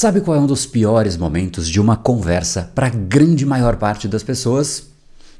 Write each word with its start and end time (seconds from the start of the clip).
Sabe 0.00 0.22
qual 0.22 0.34
é 0.34 0.40
um 0.40 0.46
dos 0.46 0.64
piores 0.64 1.14
momentos 1.18 1.68
de 1.68 1.78
uma 1.78 1.94
conversa 1.94 2.72
para 2.74 2.86
a 2.86 2.88
grande 2.88 3.44
maior 3.44 3.76
parte 3.76 4.08
das 4.08 4.22
pessoas? 4.22 4.84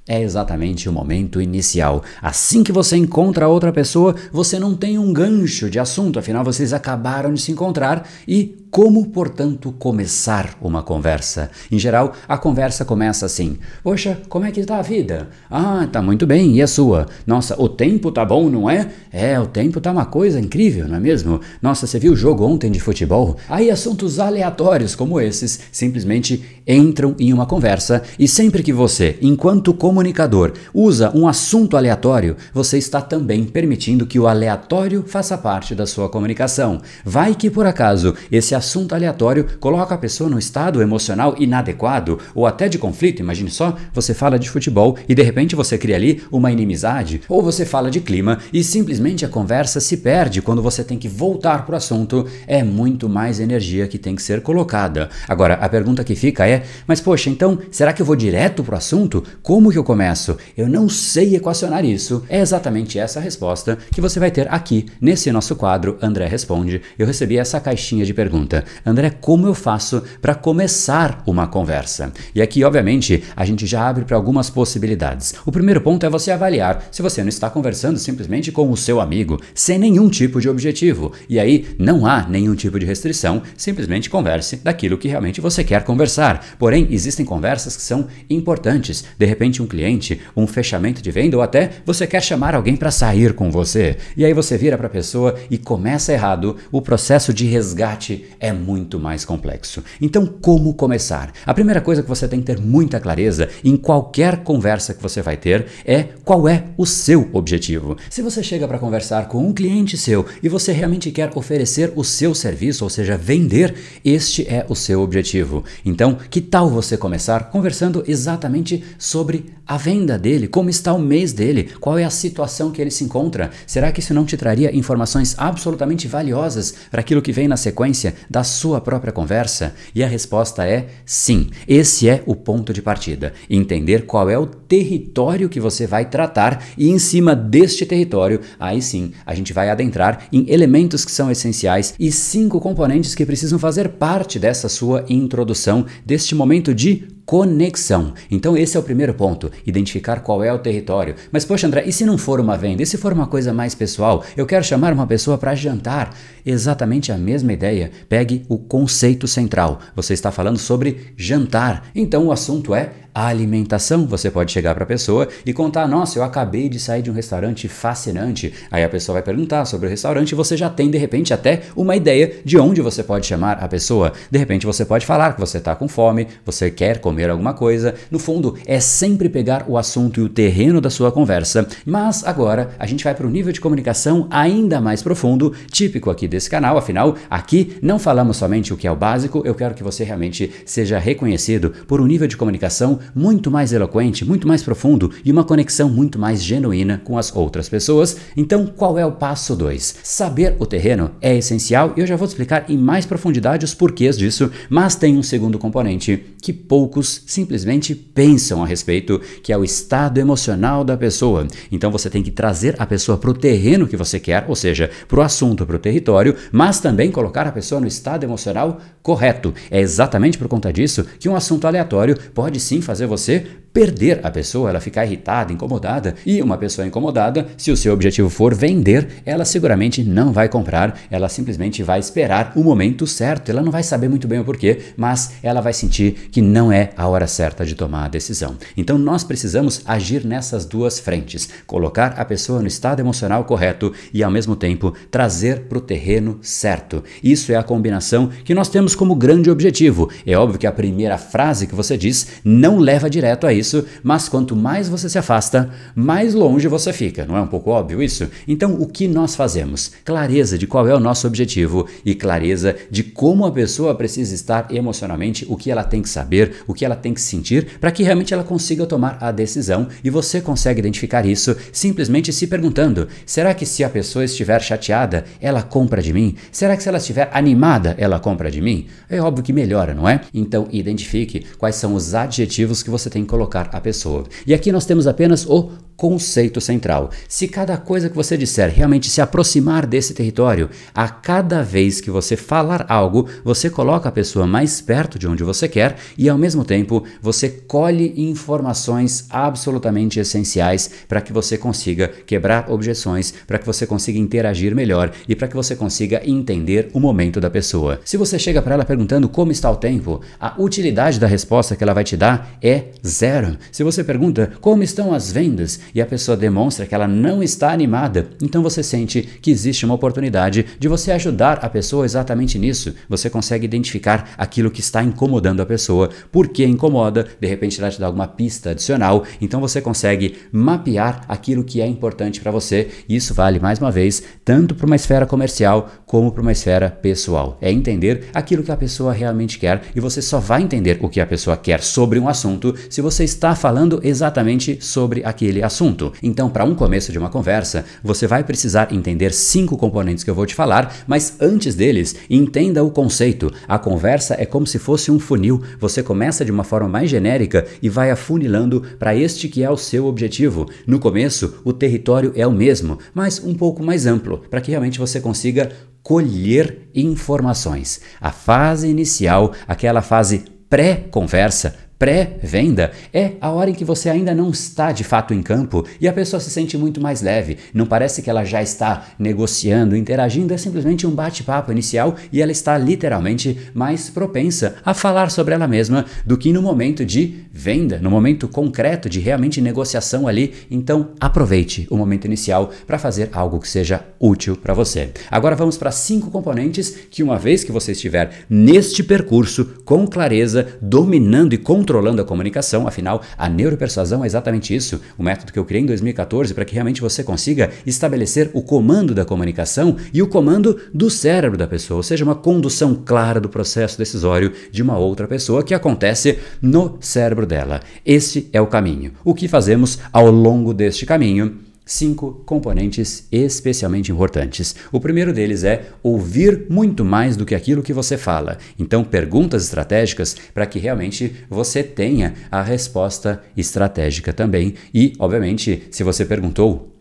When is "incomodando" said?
325.02-325.60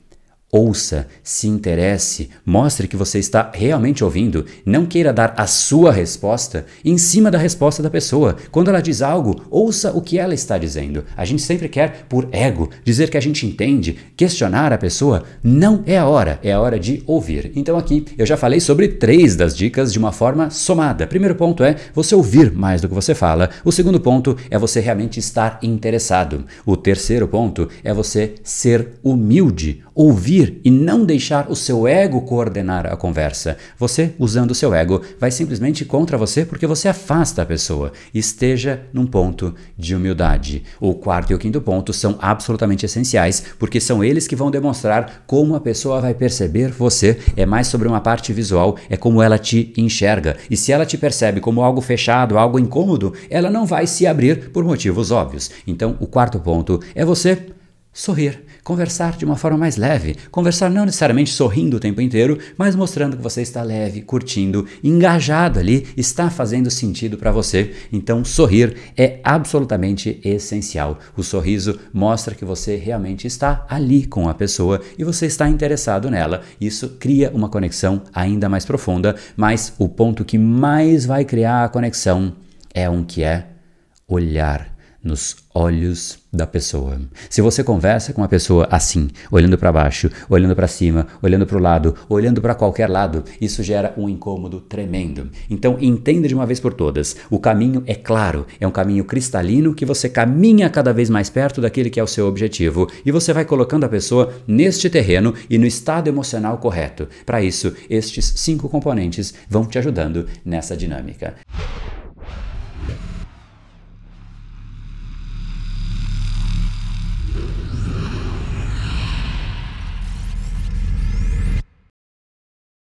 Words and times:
Ouça, 0.52 1.06
se 1.24 1.48
interesse, 1.48 2.32
mostre 2.44 2.88
que 2.88 2.98
você 2.98 3.20
está 3.20 3.52
realmente 3.54 4.04
ouvindo. 4.04 4.48
Não 4.66 4.84
queira 4.84 5.14
dar 5.14 5.36
a 5.38 5.46
sua 5.46 5.92
resposta 5.92 6.66
em 6.84 6.98
cima 6.98 7.30
da 7.30 7.38
resposta 7.38 7.84
da 7.84 7.90
pessoa. 7.90 8.36
Quando 8.50 8.70
ela 8.70 8.82
diz 8.82 9.04
algo, 9.04 9.44
ouça 9.52 9.92
o 9.92 10.02
que 10.02 10.18
ela 10.18 10.34
está 10.34 10.58
dizendo. 10.58 11.06
A 11.16 11.24
gente 11.24 11.44
sempre 11.44 11.70
quer, 11.70 12.08
por 12.10 12.28
ego, 12.32 12.68
dizer 12.84 13.12
que 13.12 13.18
a 13.18 13.22
gente 13.22 13.46
entende, 13.46 13.96
questionar 14.18 14.74
a 14.74 14.78
pessoa. 14.80 15.22
Não 15.44 15.84
é 15.86 16.00
a 16.00 16.08
hora, 16.08 16.40
é 16.42 16.52
a 16.52 16.60
hora 16.60 16.80
de 16.80 17.04
ouvir. 17.06 17.52
Então, 17.56 17.78
aqui 17.78 18.04
eu 18.18 18.26
já 18.26 18.36
falei 18.36 18.60
sobre 18.60 18.88
três 18.88 19.36
das 19.36 19.56
dicas 19.56 19.94
de 19.94 20.00
uma 20.00 20.12
forma 20.12 20.50
somada. 20.50 21.06
Primeiro 21.06 21.36
ponto 21.36 21.64
é 21.64 21.76
você 21.94 22.16
ouvir 22.16 22.52
mais 22.52 22.82
do 22.82 22.90
que 22.90 22.96
você 22.96 23.14
fala. 23.14 23.52
O 23.64 23.72
segundo 23.72 24.00
ponto 24.00 24.36
é 24.50 24.58
você 24.58 24.80
realmente 24.80 25.20
estar 25.20 25.60
interessado. 25.62 26.46
O 26.66 26.76
terceiro 26.76 27.28
ponto 27.28 27.70
é 27.84 27.94
você 27.94 28.34
ser 28.44 28.94
humilde 29.04 29.84
ouvir 30.40 30.62
e 30.64 30.72
não 30.72 31.04
deixar 31.06 31.50
o 31.50 31.56
seu 31.56 31.88
ego 31.88 32.22
coordenar 32.22 32.86
a 32.88 32.96
conversa. 32.96 33.58
Você, 33.78 34.14
usando 34.18 34.52
o 34.52 34.56
seu 34.56 34.74
ego, 34.74 35.02
vai 35.20 35.32
simplesmente 35.32 35.86
contra 35.86 36.18
você 36.18 36.46
porque 36.46 36.66
você 36.66 36.88
afasta 36.88 37.42
a 37.42 37.46
pessoa. 37.46 37.92
Esteja 38.14 38.82
num 38.94 39.06
ponto 39.06 39.54
de 39.78 39.96
humildade. 39.96 40.64
O 40.80 40.94
quarto 40.94 41.32
e 41.32 41.36
o 41.36 41.40
quinto 41.40 41.62
ponto 41.62 41.92
são 41.92 42.18
absolutamente 42.22 42.86
essenciais 42.86 43.44
porque 43.58 43.80
são 43.80 44.04
eles 44.04 44.28
que 44.28 44.36
vão 44.36 44.52
demonstrar 44.52 45.24
como 45.28 45.56
a 45.56 45.60
pessoa 45.60 46.02
vai 46.02 46.14
perceber 46.14 46.72
você. 46.72 47.18
É 47.36 47.46
mais 47.46 47.68
sobre 47.68 47.88
uma 47.88 48.02
parte 48.02 48.32
visual, 48.32 48.78
é 48.90 48.96
como 48.96 49.22
ela 49.22 49.38
te 49.38 49.74
enxerga. 49.78 50.38
E 50.50 50.56
se 50.56 50.72
ela 50.72 50.86
te 50.86 50.98
percebe 50.98 51.42
como 51.42 51.62
algo 51.62 51.82
fechado, 51.82 52.38
algo 52.38 52.60
incômodo, 52.60 53.14
ela 53.30 53.50
não 53.50 53.66
vai 53.66 53.86
se 53.88 54.08
abrir 54.08 54.50
por 54.52 54.64
motivos 54.64 55.12
óbvios. 55.12 55.52
Então, 55.68 55.98
o 56.00 56.08
quarto 56.08 56.40
ponto 56.40 56.80
é 56.96 57.04
você 57.04 57.38
sorrir, 57.92 58.46
conversar 58.64 59.18
de 59.18 59.26
uma 59.26 59.36
forma 59.36 59.58
mais 59.58 59.78
leve, 59.78 60.16
conversar 60.32 60.70
não 60.70 60.86
necessariamente 60.86 61.32
sorrindo 61.32 61.78
o 61.78 61.80
tempo 61.80 62.02
inteiro, 62.02 62.38
mas 62.58 62.76
mostrando 62.76 63.18
que 63.18 63.24
você 63.24 63.42
está 63.42 63.62
leve, 63.64 64.02
curtindo, 64.02 64.66
engajado 64.84 65.60
ali, 65.60 65.88
está 65.96 66.30
fazendo 66.30 66.70
sentido 66.70 67.18
para 67.18 67.32
você. 67.32 67.74
Então, 67.92 68.24
sorrir 68.24 68.76
é 68.98 69.20
absolutamente 69.24 70.20
essencial. 70.24 71.00
O 71.16 71.24
sorriso 71.24 71.80
mostra 71.94 72.36
que 72.36 72.46
você 72.46 72.76
realmente 72.76 73.28
está 73.28 73.66
ali 73.70 74.06
com 74.06 74.30
a 74.30 74.34
pessoa 74.34 74.82
e 74.98 75.04
você 75.04 75.26
está 75.26 75.48
interessado 75.48 76.10
nela. 76.10 76.42
Isso 76.60 76.90
cria 77.00 77.32
uma 77.34 77.50
conexão 77.50 78.04
ainda 78.14 78.50
mais 78.50 78.66
profunda, 78.66 79.16
mas 79.36 79.74
o 79.78 79.88
ponto 79.88 80.26
que 80.26 80.38
mais 80.38 81.06
vai 81.06 81.26
criar 81.26 81.66
a 81.66 81.70
conexão 81.70 82.36
é 82.74 82.90
um 82.90 83.04
que 83.04 83.24
é 83.24 83.48
olhar 84.08 84.79
nos 85.04 85.38
olhos 85.54 86.20
da 86.32 86.46
pessoa. 86.46 87.00
Se 87.30 87.42
você 87.42 87.64
conversa 87.64 88.14
com 88.14 88.22
uma 88.22 88.28
pessoa 88.28 88.68
assim, 88.70 89.10
olhando 89.32 89.58
para 89.58 89.72
baixo, 89.72 90.12
olhando 90.30 90.56
para 90.56 90.68
cima, 90.68 91.08
olhando 91.22 91.46
para 91.46 91.58
o 91.58 91.62
lado, 91.62 91.96
olhando 92.08 92.42
para 92.42 92.54
qualquer 92.54 92.88
lado, 92.88 93.24
isso 93.42 93.64
gera 93.64 93.94
um 93.98 94.08
incômodo 94.08 94.62
tremendo. 94.62 95.30
Então 95.50 95.78
entenda 95.82 96.28
de 96.28 96.36
uma 96.36 96.46
vez 96.46 96.60
por 96.60 96.74
todas, 96.74 97.16
o 97.30 97.40
caminho 97.40 97.84
é 97.88 97.96
claro, 97.96 98.46
é 98.60 98.68
um 98.68 98.72
caminho 98.72 99.04
cristalino 99.04 99.74
que 99.74 99.86
você 99.86 100.08
caminha 100.08 100.70
cada 100.70 100.94
vez 100.94 101.10
mais 101.10 101.30
perto 101.30 101.62
daquele 101.62 101.90
que 101.90 102.00
é 102.00 102.04
o 102.04 102.08
seu 102.08 102.28
objetivo 102.28 102.88
e 103.06 103.12
você 103.12 103.34
vai 103.34 103.46
colocando 103.46 103.86
a 103.86 103.90
pessoa 103.90 104.34
neste 104.48 104.90
terreno 104.90 105.34
e 105.50 105.58
no 105.58 105.66
estado 105.66 106.08
emocional 106.08 106.58
correto. 106.60 107.08
Para 107.26 107.42
isso, 107.42 107.74
estes 107.90 108.34
cinco 108.38 108.70
componentes 108.70 109.34
vão 109.50 109.66
te 109.66 109.80
ajudando 109.80 110.28
nessa 110.46 110.78
dinâmica. 110.78 111.36